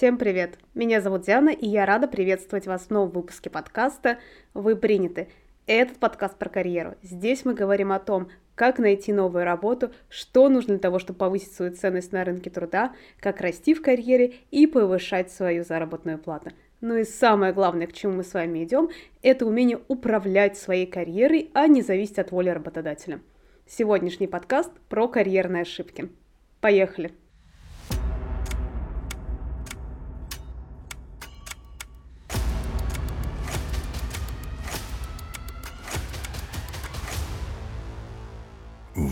[0.00, 0.58] Всем привет!
[0.72, 4.18] Меня зовут Диана, и я рада приветствовать вас в новом выпуске подкаста
[4.54, 5.28] «Вы приняты».
[5.66, 6.94] Этот подкаст про карьеру.
[7.02, 11.52] Здесь мы говорим о том, как найти новую работу, что нужно для того, чтобы повысить
[11.52, 16.48] свою ценность на рынке труда, как расти в карьере и повышать свою заработную плату.
[16.80, 18.88] Ну и самое главное, к чему мы с вами идем,
[19.20, 23.20] это умение управлять своей карьерой, а не зависеть от воли работодателя.
[23.66, 26.08] Сегодняшний подкаст про карьерные ошибки.
[26.62, 27.12] Поехали!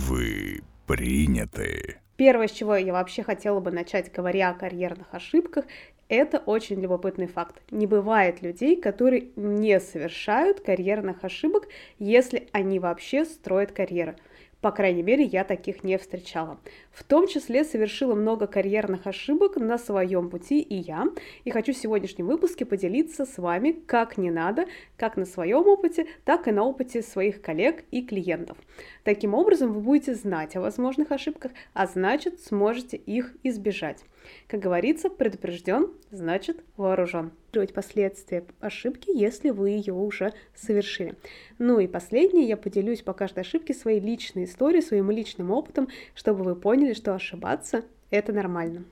[0.09, 1.99] Вы приняты.
[2.17, 5.67] Первое, с чего я вообще хотела бы начать, говоря о карьерных ошибках,
[6.09, 7.61] это очень любопытный факт.
[7.71, 11.69] Не бывает людей, которые не совершают карьерных ошибок,
[11.99, 14.15] если они вообще строят карьеру.
[14.61, 16.59] По крайней мере, я таких не встречала.
[16.91, 21.07] В том числе совершила много карьерных ошибок на своем пути и я.
[21.45, 26.09] И хочу в сегодняшнем выпуске поделиться с вами, как не надо, как на своем опыте,
[26.25, 28.59] так и на опыте своих коллег и клиентов.
[29.05, 34.03] Таким образом, вы будете знать о возможных ошибках, а значит, сможете их избежать.
[34.47, 37.33] Как говорится, предупрежден, значит вооружен.
[37.75, 41.17] Последствия ошибки, если вы ее уже совершили.
[41.59, 46.45] Ну и последнее, я поделюсь по каждой ошибке своей личной историей, своим личным опытом, чтобы
[46.45, 48.85] вы поняли, что ошибаться– это нормально.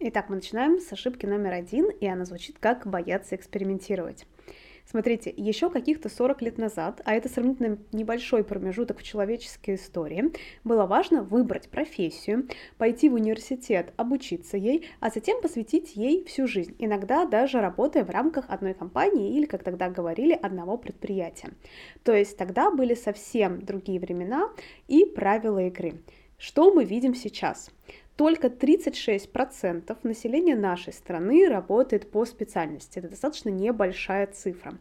[0.00, 4.26] Итак, мы начинаем с ошибки номер один, и она звучит как «бояться экспериментировать».
[4.90, 10.32] Смотрите, еще каких-то 40 лет назад, а это сравнительно небольшой промежуток в человеческой истории,
[10.64, 16.74] было важно выбрать профессию, пойти в университет, обучиться ей, а затем посвятить ей всю жизнь,
[16.80, 21.50] иногда даже работая в рамках одной компании или, как тогда говорили, одного предприятия.
[22.02, 24.50] То есть тогда были совсем другие времена
[24.88, 26.02] и правила игры.
[26.36, 27.70] Что мы видим сейчас?
[28.20, 32.98] Только 36% населения нашей страны работает по специальности.
[32.98, 34.74] Это достаточно небольшая цифра.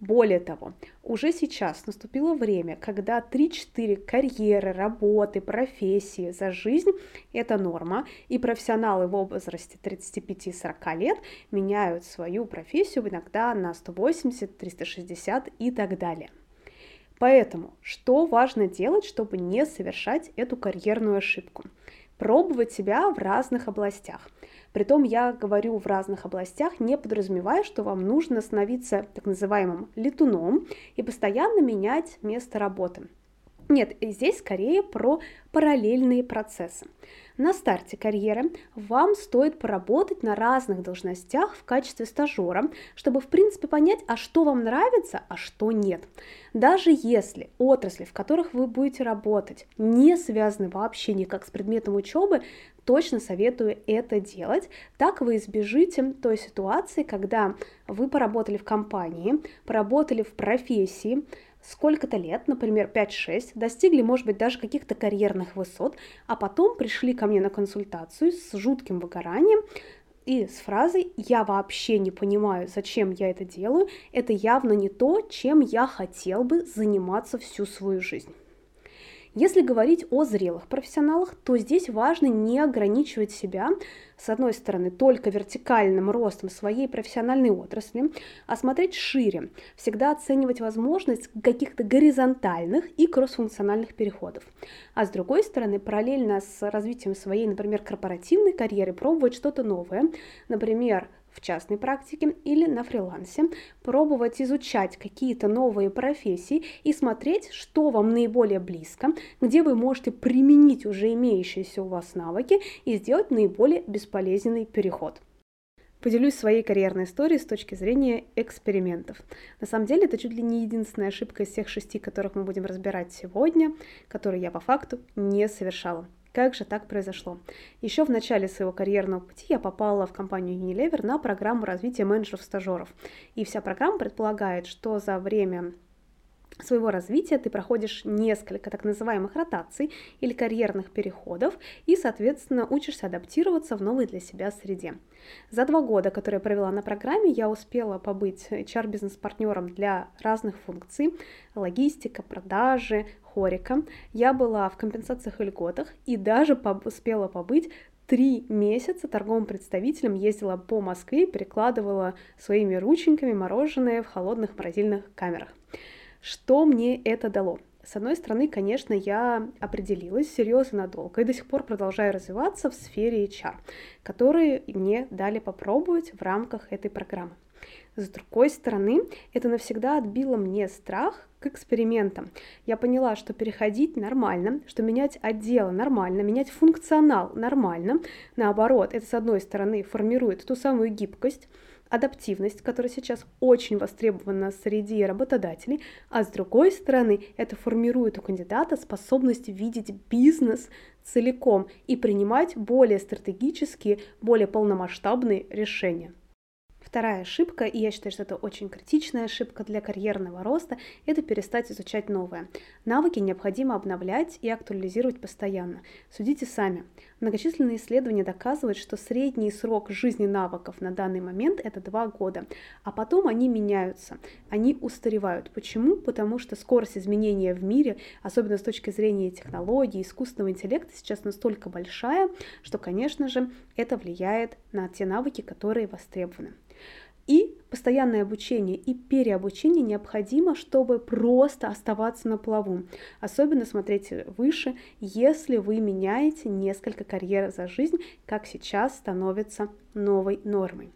[0.00, 6.92] Более того, уже сейчас наступило время, когда 3-4 карьеры, работы, профессии за жизнь–
[7.34, 11.18] это норма, и профессионалы в возрасте 35-40 лет
[11.50, 16.30] меняют свою профессию иногда на 180, 360 и так далее.
[17.18, 21.64] Поэтому, что важно делать, чтобы не совершать эту карьерную ошибку?
[22.20, 24.20] Пробовать себя в разных областях.
[24.72, 30.66] Притом я говорю в разных областях, не подразумевая, что вам нужно становиться так называемым летуном
[30.96, 33.08] и постоянно менять место работы.
[33.70, 35.20] Нет, здесь скорее про
[35.52, 36.86] параллельные процессы.
[37.36, 43.68] На старте карьеры вам стоит поработать на разных должностях в качестве стажера, чтобы в принципе
[43.68, 46.02] понять, а что вам нравится, а что нет.
[46.52, 52.42] Даже если отрасли, в которых вы будете работать, не связаны вообще никак с предметом учебы,
[52.84, 54.68] точно советую это делать.
[54.98, 57.54] Так вы избежите той ситуации, когда
[57.86, 61.24] вы поработали в компании, поработали в профессии,
[61.62, 67.26] сколько-то лет, например, 5-6, достигли, может быть, даже каких-то карьерных высот, а потом пришли ко
[67.26, 69.60] мне на консультацию с жутким выгоранием,
[70.26, 75.22] и с фразой «я вообще не понимаю, зачем я это делаю», это явно не то,
[75.22, 78.32] чем я хотел бы заниматься всю свою жизнь.
[79.36, 83.70] Если говорить о зрелых профессионалах, то здесь важно не ограничивать себя,
[84.16, 88.10] с одной стороны, только вертикальным ростом своей профессиональной отрасли,
[88.48, 94.42] а смотреть шире, всегда оценивать возможность каких-то горизонтальных и кроссфункциональных переходов.
[94.94, 100.10] А с другой стороны, параллельно с развитием своей, например, корпоративной карьеры, пробовать что-то новое,
[100.48, 103.44] например, в частной практике или на фрилансе,
[103.82, 109.08] пробовать изучать какие-то новые профессии и смотреть, что вам наиболее близко,
[109.40, 115.20] где вы можете применить уже имеющиеся у вас навыки и сделать наиболее бесполезный переход.
[116.00, 119.18] Поделюсь своей карьерной историей с точки зрения экспериментов.
[119.60, 122.64] На самом деле это чуть ли не единственная ошибка из всех шести, которых мы будем
[122.64, 123.74] разбирать сегодня,
[124.08, 126.08] которые я по факту не совершала.
[126.32, 127.40] Как же так произошло?
[127.80, 132.88] Еще в начале своего карьерного пути я попала в компанию Unilever на программу развития менеджеров-стажеров.
[133.34, 135.72] И вся программа предполагает, что за время
[136.62, 143.76] своего развития ты проходишь несколько так называемых ротаций или карьерных переходов и, соответственно, учишься адаптироваться
[143.76, 144.94] в новой для себя среде.
[145.50, 151.14] За два года, которые я провела на программе, я успела побыть HR-бизнес-партнером для разных функций–
[151.54, 153.82] логистика, продажи, хорика.
[154.12, 156.54] Я была в компенсациях и льготах и даже
[156.84, 157.70] успела побыть
[158.06, 165.04] три месяца торговым представителем ездила по Москве и перекладывала своими рученьками мороженое в холодных морозильных
[165.14, 165.48] камерах.
[166.20, 167.60] Что мне это дало?
[167.84, 172.74] С одной стороны, конечно, я определилась серьезно надолго и до сих пор продолжаю развиваться в
[172.74, 173.54] сфере HR,
[174.02, 177.36] которые мне дали попробовать в рамках этой программы.
[177.96, 179.02] С другой стороны,
[179.32, 182.30] это навсегда отбило мне страх к экспериментам.
[182.66, 188.00] Я поняла, что переходить нормально, что менять отделы нормально, менять функционал нормально.
[188.36, 191.48] Наоборот, это с одной стороны формирует ту самую гибкость,
[191.88, 198.76] адаптивность, которая сейчас очень востребована среди работодателей, а с другой стороны, это формирует у кандидата
[198.76, 200.68] способность видеть бизнес
[201.02, 206.14] целиком и принимать более стратегические, более полномасштабные решения.
[206.90, 210.76] Вторая ошибка, и я считаю, что это очень критичная ошибка для карьерного роста,
[211.06, 212.48] это перестать изучать новое.
[212.84, 215.82] Навыки необходимо обновлять и актуализировать постоянно.
[216.10, 216.82] Судите сами.
[217.20, 222.46] Многочисленные исследования доказывают, что средний срок жизни навыков на данный момент это 2 года,
[222.82, 225.52] а потом они меняются, они устаревают.
[225.52, 225.94] Почему?
[225.94, 231.68] Потому что скорость изменения в мире, особенно с точки зрения технологий, искусственного интеллекта, сейчас настолько
[231.68, 232.30] большая,
[232.64, 236.54] что, конечно же, это влияет на те навыки, которые востребованы.
[237.26, 242.82] И постоянное обучение и переобучение необходимо, чтобы просто оставаться на плаву.
[243.20, 247.96] Особенно смотрите выше, если вы меняете несколько карьер за жизнь,
[248.26, 250.90] как сейчас становится новой нормой.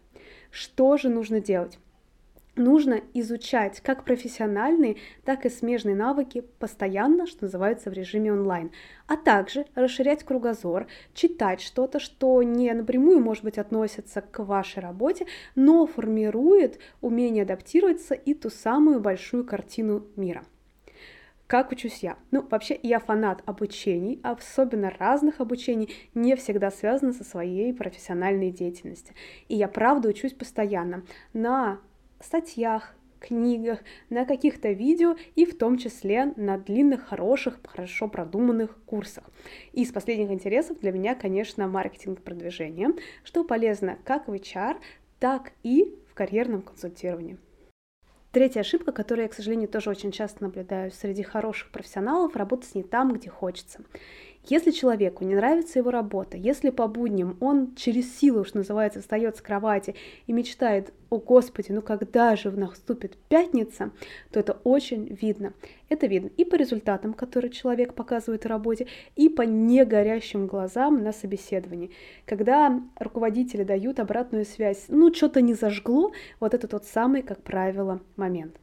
[0.51, 1.79] Что же нужно делать?
[2.55, 8.71] Нужно изучать как профессиональные, так и смежные навыки постоянно, что называется, в режиме онлайн,
[9.07, 15.27] а также расширять кругозор, читать что-то, что не напрямую, может быть, относится к вашей работе,
[15.55, 20.43] но формирует умение адаптироваться и ту самую большую картину мира.
[21.47, 22.17] Как учусь я?
[22.31, 29.13] Ну, вообще, я фанат обучений, особенно разных обучений, не всегда связано со своей профессиональной деятельностью.
[29.47, 31.03] И я правда учусь постоянно
[31.33, 31.79] на
[32.25, 33.79] статьях, книгах,
[34.09, 39.23] на каких-то видео и в том числе на длинных, хороших, хорошо продуманных курсах.
[39.73, 42.91] Из последних интересов для меня, конечно, маркетинг продвижения,
[43.23, 44.77] что полезно как в HR,
[45.19, 47.37] так и в карьерном консультировании.
[48.31, 52.83] Третья ошибка, которую я, к сожалению, тоже очень часто наблюдаю среди хороших профессионалов, работать не
[52.83, 53.79] там, где хочется.
[54.47, 59.37] Если человеку не нравится его работа, если по будням он через силу, что называется, встает
[59.37, 59.95] с кровати
[60.27, 63.91] и мечтает, о господи, ну когда же наступит пятница,
[64.31, 65.53] то это очень видно.
[65.87, 71.13] Это видно и по результатам, которые человек показывает в работе, и по негорящим глазам на
[71.13, 71.91] собеседовании.
[72.25, 78.01] Когда руководители дают обратную связь, ну что-то не зажгло, вот это тот самый, как правило,
[78.17, 78.55] момент.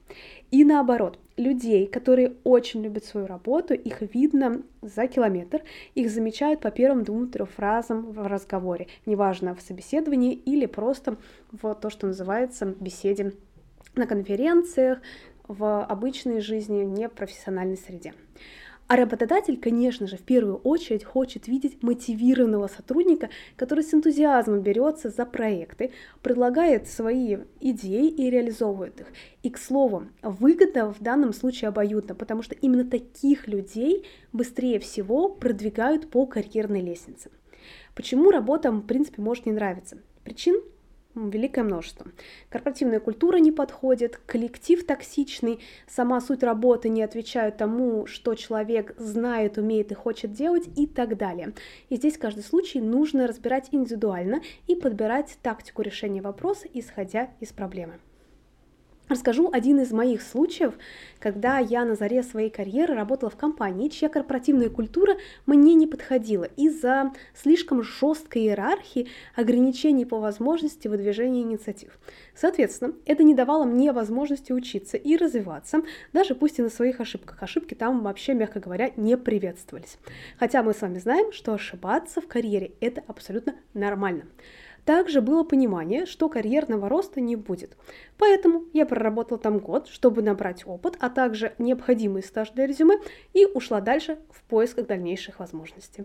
[0.51, 5.63] И наоборот, людей, которые очень любят свою работу, их видно за километр,
[5.95, 11.17] их замечают по первым двум-трем фразам в разговоре, неважно в собеседовании или просто
[11.53, 13.35] в то, что называется беседе
[13.95, 14.99] на конференциях,
[15.47, 18.15] в обычной жизни, не в профессиональной среде.
[18.89, 25.09] А работодатель, конечно же, в первую очередь хочет видеть мотивированного сотрудника, который с энтузиазмом берется
[25.09, 29.07] за проекты, предлагает свои идеи и реализовывает их.
[29.43, 35.29] И, к слову, выгода в данном случае обоюдна, потому что именно таких людей быстрее всего
[35.29, 37.31] продвигают по карьерной лестнице.
[37.95, 39.99] Почему работа, в принципе, может не нравиться?
[40.25, 40.61] Причин
[41.15, 42.07] великое множество.
[42.49, 49.59] Корпоративная культура не подходит, коллектив токсичный, сама суть работы не отвечает тому, что человек знает,
[49.59, 51.53] умеет и хочет делать и так далее.
[51.89, 57.99] И здесь каждый случай нужно разбирать индивидуально и подбирать тактику решения вопроса, исходя из проблемы.
[59.13, 60.73] Расскажу один из моих случаев,
[61.19, 66.45] когда я на заре своей карьеры работала в компании, чья корпоративная культура мне не подходила
[66.57, 71.99] из-за слишком жесткой иерархии, ограничений по возможности выдвижения инициатив.
[72.35, 75.83] Соответственно, это не давало мне возможности учиться и развиваться,
[76.15, 77.43] даже пусть и на своих ошибках.
[77.43, 79.99] Ошибки там вообще, мягко говоря, не приветствовались.
[80.39, 84.25] Хотя мы с вами знаем, что ошибаться в карьере– это абсолютно нормально.
[84.85, 87.77] Также было понимание, что карьерного роста не будет.
[88.19, 92.99] Поэтому я проработала там год, чтобы набрать опыт, а также необходимый стаж для резюме
[93.33, 96.05] и ушла дальше в поисках дальнейших возможностей.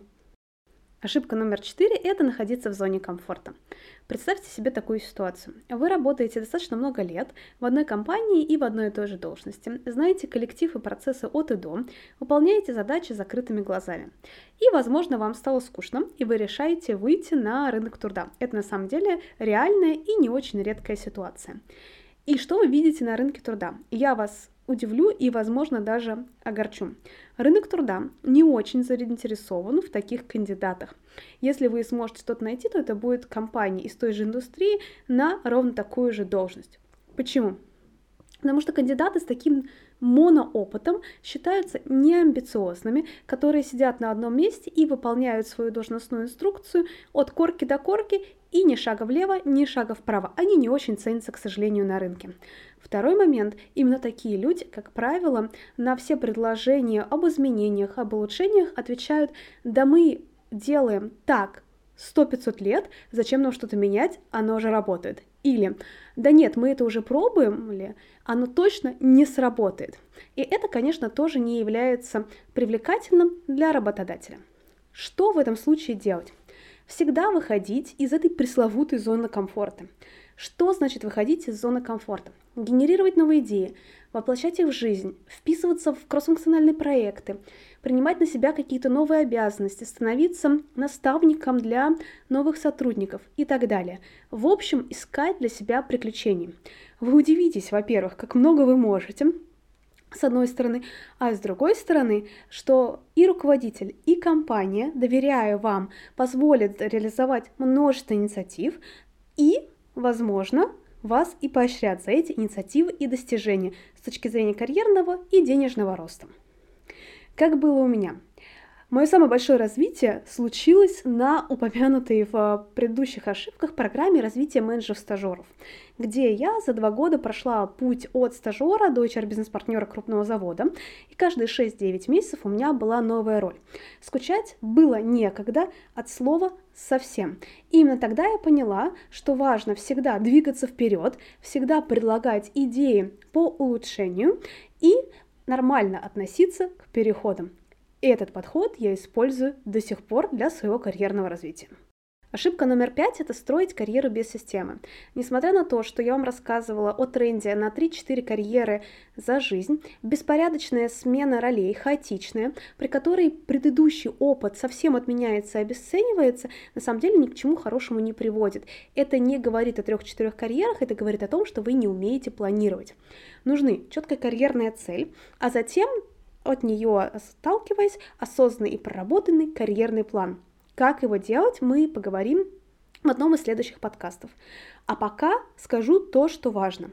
[1.07, 3.53] Ошибка номер четыре– это находиться в зоне комфорта.
[4.07, 5.55] Представьте себе такую ситуацию.
[5.69, 7.29] Вы работаете достаточно много лет
[7.61, 11.51] в одной компании и в одной и той же должности, знаете коллектив и процессы от
[11.51, 11.85] и до,
[12.19, 14.11] выполняете задачи закрытыми глазами.
[14.59, 18.27] И, возможно, вам стало скучно, и вы решаете выйти на рынок труда.
[18.39, 21.61] Это на самом деле реальная и не очень редкая ситуация.
[22.25, 23.75] И что вы видите на рынке труда?
[23.91, 26.95] Я вас удивлю и, возможно, даже огорчу.
[27.37, 30.93] Рынок труда не очень заинтересован в таких кандидатах.
[31.41, 35.73] Если вы сможете что-то найти, то это будет компания из той же индустрии на ровно
[35.73, 36.79] такую же должность.
[37.15, 37.57] Почему?
[38.41, 39.67] Потому что кандидаты с таким
[39.99, 47.65] моноопытом считаются неамбициозными, которые сидят на одном месте и выполняют свою должностную инструкцию от корки
[47.65, 48.21] до корки
[48.51, 50.33] и ни шага влево, ни шага вправо.
[50.35, 52.31] Они не очень ценятся, к сожалению, на рынке.
[52.87, 53.57] Второй момент.
[53.75, 59.31] Именно такие люди, как правило, на все предложения об изменениях, об улучшениях отвечают
[59.65, 61.63] «да мы делаем так,
[61.97, 65.23] сто пятьсот лет, зачем нам что-то менять, оно уже работает.
[65.43, 65.75] Или,
[66.15, 69.99] да нет, мы это уже пробуем ли, оно точно не сработает.
[70.37, 74.37] И это, конечно, тоже не является привлекательным для работодателя.
[74.93, 76.31] Что в этом случае делать?
[76.85, 79.87] Всегда выходить из этой пресловутой зоны комфорта.
[80.37, 82.31] Что значит выходить из зоны комфорта?
[82.55, 83.73] Генерировать новые идеи,
[84.13, 87.37] воплощать их в жизнь, вписываться в кроссфункциональные проекты,
[87.81, 91.95] принимать на себя какие-то новые обязанности, становиться наставником для
[92.29, 93.99] новых сотрудников и так далее.
[94.29, 96.53] В общем, искать для себя приключений.
[96.99, 99.33] Вы удивитесь, во-первых, как много вы можете,
[100.11, 100.83] с одной стороны,
[101.17, 108.79] а с другой стороны, что и руководитель, и компания, доверяя вам, позволят реализовать множество инициатив,
[109.35, 110.71] и возможно,
[111.03, 116.27] вас и поощрят за эти инициативы и достижения с точки зрения карьерного и денежного роста.
[117.35, 118.19] Как было у меня?
[118.89, 125.45] Мое самое большое развитие случилось на упомянутой в предыдущих ошибках программе развития менеджеров-стажеров,
[125.97, 130.71] где я за два года прошла путь от стажера до HR-бизнес-партнера крупного завода,
[131.09, 133.57] и каждые 6-9 месяцев у меня была новая роль.
[133.99, 137.39] Скучать было некогда от слова совсем.
[137.71, 144.41] И именно тогда я поняла, что важно всегда двигаться вперед, всегда предлагать идеи по улучшению
[144.79, 144.93] и
[145.45, 147.51] нормально относиться к переходам.
[148.01, 151.69] И этот подход я использую до сих пор для своего карьерного развития.
[152.29, 154.79] Ошибка номер пять– это строить карьеру без системы.
[155.15, 158.83] Несмотря на то, что я вам рассказывала о тренде на 3-4 карьеры
[159.15, 166.81] за жизнь, беспорядочная смена ролей, хаотичная, при которой предыдущий опыт совсем отменяется и обесценивается, на
[166.81, 168.65] самом деле ни к чему хорошему не приводит.
[168.93, 172.93] Это не говорит о 3-4 карьерах, это говорит о том, что вы не умеете планировать.
[173.45, 175.87] Нужны четкая карьерная цель, а затем
[176.47, 180.39] от нее сталкиваясь, осознанный и проработанный карьерный план.
[180.75, 182.45] Как его делать, мы поговорим
[183.03, 184.29] в одном из следующих подкастов.
[184.85, 186.91] А пока скажу то, что важно.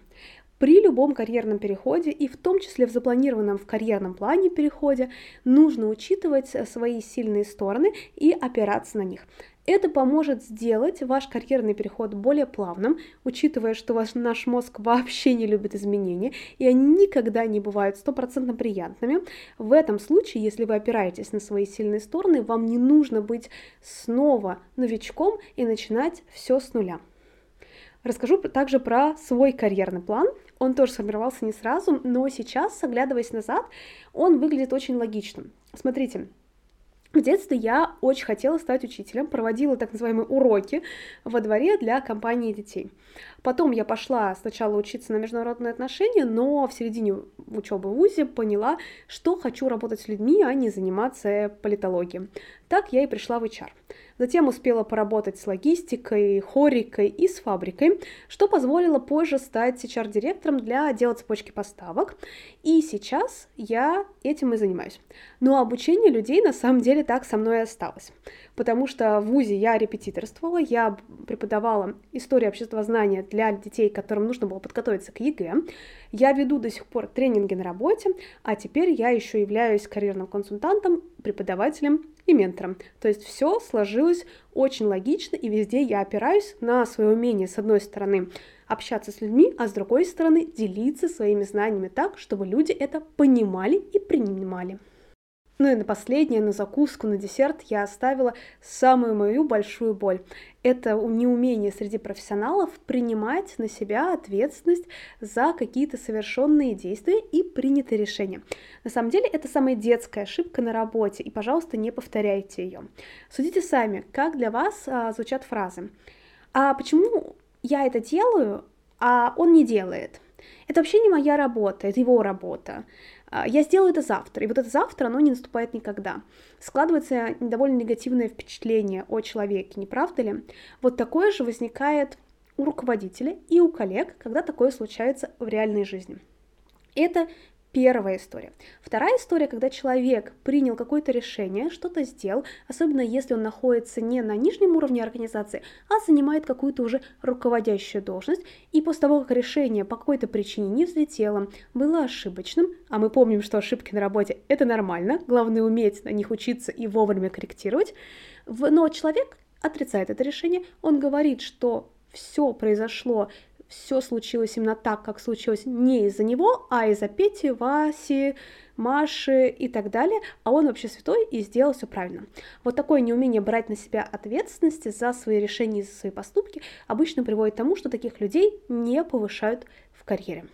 [0.59, 5.11] При любом карьерном переходе, и в том числе в запланированном в карьерном плане переходе,
[5.45, 9.27] нужно учитывать свои сильные стороны и опираться на них.
[9.67, 15.47] Это поможет сделать ваш карьерный переход более плавным, учитывая, что ваш, наш мозг вообще не
[15.47, 19.21] любит изменения, и они никогда не бывают стопроцентно приятными.
[19.57, 23.49] В этом случае, если вы опираетесь на свои сильные стороны, вам не нужно быть
[23.81, 27.01] снова новичком и начинать все с нуля.
[28.03, 30.27] Расскажу также про свой карьерный план.
[30.59, 33.65] Он тоже сформировался не сразу, но сейчас, оглядываясь назад,
[34.13, 35.53] он выглядит очень логичным.
[35.73, 36.29] Смотрите,
[37.15, 40.83] в детстве я очень хотела стать учителем, проводила так называемые уроки
[41.25, 42.91] во дворе для компании детей.
[43.43, 47.17] Потом я пошла сначала учиться на международные отношения, но в середине
[47.47, 52.29] учебы в ВУЗе поняла, что хочу работать с людьми, а не заниматься политологией.
[52.69, 53.69] Так я и пришла в HR.
[54.19, 60.89] Затем успела поработать с логистикой, хорекой и с фабрикой, что позволило позже стать HR-директором для
[60.89, 62.17] отдела цепочки поставок.
[62.63, 65.01] И сейчас я этим и занимаюсь.
[65.41, 68.13] Но обучение людей на самом деле так со мной и осталось.
[68.57, 70.97] Потому что в ВУЗе я репетиторствовала, я
[71.27, 75.63] преподавала историю обществознания для детей, которым нужно было подготовиться к ЕГЭ.
[76.13, 78.11] Я веду до сих пор тренинги на работе,
[78.43, 82.77] а теперь я еще являюсь карьерным консультантом, преподавателем и ментором.
[83.01, 87.81] То есть все сложилось очень логично, и везде я опираюсь на свое умение, с одной
[87.81, 88.29] стороны,
[88.67, 93.77] общаться с людьми, а с другой стороны, делиться своими знаниями так, чтобы люди это понимали
[93.77, 94.79] и принимали.
[95.59, 100.21] Ну и на последнее, на закуску, на десерт я оставила самую мою большую боль.
[100.65, 104.87] Это неумение среди профессионалов принимать на себя ответственность
[105.21, 108.43] за какие-то совершенные действия и принятые решения.
[108.83, 112.89] На самом деле это самая детская ошибка на работе, и, пожалуйста, не повторяйте ее.
[113.31, 115.91] Судите сами, как для вас а, звучат фразы.
[116.53, 118.65] А почему я это делаю,
[118.99, 120.21] а он не делает?
[120.67, 122.85] Это вообще не моя работа, это его работа.
[123.35, 126.23] А, я сделаю это завтра, и вот это завтра, оно не наступает никогда.
[126.61, 130.45] Складывается довольно негативное впечатление о человеке, не правда ли?
[130.81, 132.17] Вот такое же возникает
[132.57, 136.19] у руководителя и у коллег, когда такое случается в реальной жизни.
[136.95, 137.27] Это
[137.75, 138.53] Первая история.
[138.83, 144.37] Вторая история, когда человек принял какое-то решение, что-то сделал, особенно если он находится не на
[144.37, 149.97] нижнем уровне организации, а занимает какую-то уже руководящую должность, и после того, как решение по
[149.97, 155.19] какой-то причине не взлетело, было ошибочным, а мы помним, что ошибки на работе— это нормально,
[155.27, 157.93] главное уметь на них учиться и вовремя корректировать,
[158.47, 163.31] но человек отрицает это решение, он говорит, что все произошло
[163.85, 168.35] все случилось именно так, как случилось не из-за него, а из-за Пети, Васи,
[168.77, 172.27] Маши и так далее, а он вообще святой и сделал все правильно.
[172.65, 177.25] Вот такое неумение брать на себя ответственность за свои решения и за свои поступки обычно
[177.25, 180.47] приводит к тому, что таких людей не повышают в карьере.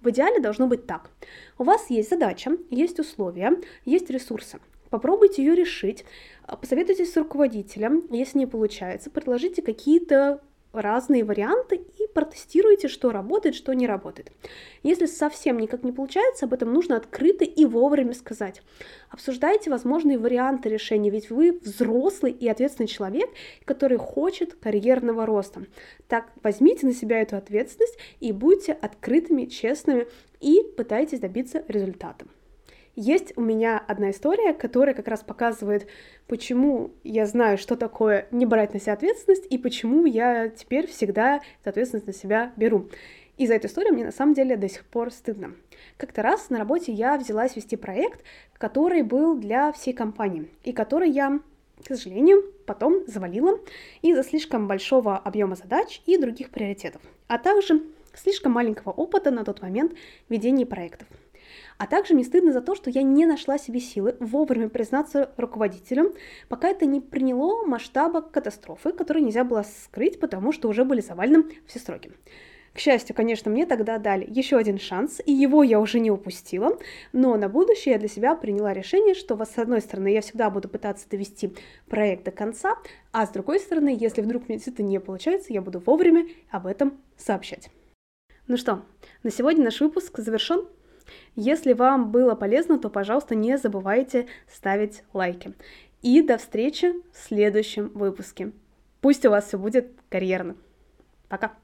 [0.00, 1.10] В идеале должно быть так.
[1.58, 3.52] У вас есть задача, есть условия,
[3.84, 4.58] есть ресурсы.
[4.90, 6.04] Попробуйте ее решить,
[6.46, 10.40] посоветуйтесь с руководителем, если не получается, предложите какие-то
[10.72, 11.82] разные варианты
[12.14, 14.30] протестируйте, что работает, что не работает.
[14.82, 18.62] Если совсем никак не получается, об этом нужно открыто и вовремя сказать.
[19.10, 23.30] Обсуждайте возможные варианты решения, ведь вы взрослый и ответственный человек,
[23.64, 25.66] который хочет карьерного роста.
[26.08, 30.06] Так возьмите на себя эту ответственность и будьте открытыми, честными
[30.40, 32.26] и пытайтесь добиться результата.
[32.94, 35.86] Есть у меня одна история, которая как раз показывает,
[36.26, 41.36] почему я знаю, что такое не брать на себя ответственность и почему я теперь всегда
[41.36, 42.90] эту ответственность на себя беру.
[43.38, 45.54] И за эту историю мне на самом деле до сих пор стыдно.
[45.96, 48.20] Как-то раз на работе я взялась вести проект,
[48.58, 51.40] который был для всей компании, и который я,
[51.82, 53.58] к сожалению, потом завалила
[54.02, 57.82] из-за слишком большого объема задач и других приоритетов, а также
[58.12, 59.94] слишком маленького опыта на тот момент
[60.28, 61.08] ведения проектов.
[61.78, 66.12] А также мне стыдно за то, что я не нашла себе силы вовремя признаться руководителям,
[66.48, 71.44] пока это не приняло масштаба катастрофы, которую нельзя было скрыть, потому что уже были завалены
[71.66, 72.12] все сроки.
[72.74, 76.78] К счастью, конечно, мне тогда дали еще один шанс, и его я уже не упустила,
[77.12, 80.68] но на будущее я для себя приняла решение, что, с одной стороны, я всегда буду
[80.68, 81.52] пытаться довести
[81.88, 82.78] проект до конца,
[83.12, 86.98] а с другой стороны, если вдруг мне это не получается, я буду вовремя об этом
[87.18, 87.68] сообщать.
[88.48, 88.82] Ну что,
[89.22, 90.66] на сегодня наш выпуск завершен.
[91.36, 95.54] Если вам было полезно, то, пожалуйста, не забывайте ставить лайки.
[96.02, 98.52] И до встречи в следующем выпуске.
[99.00, 100.56] Пусть у вас все будет карьерно.
[101.28, 101.61] Пока!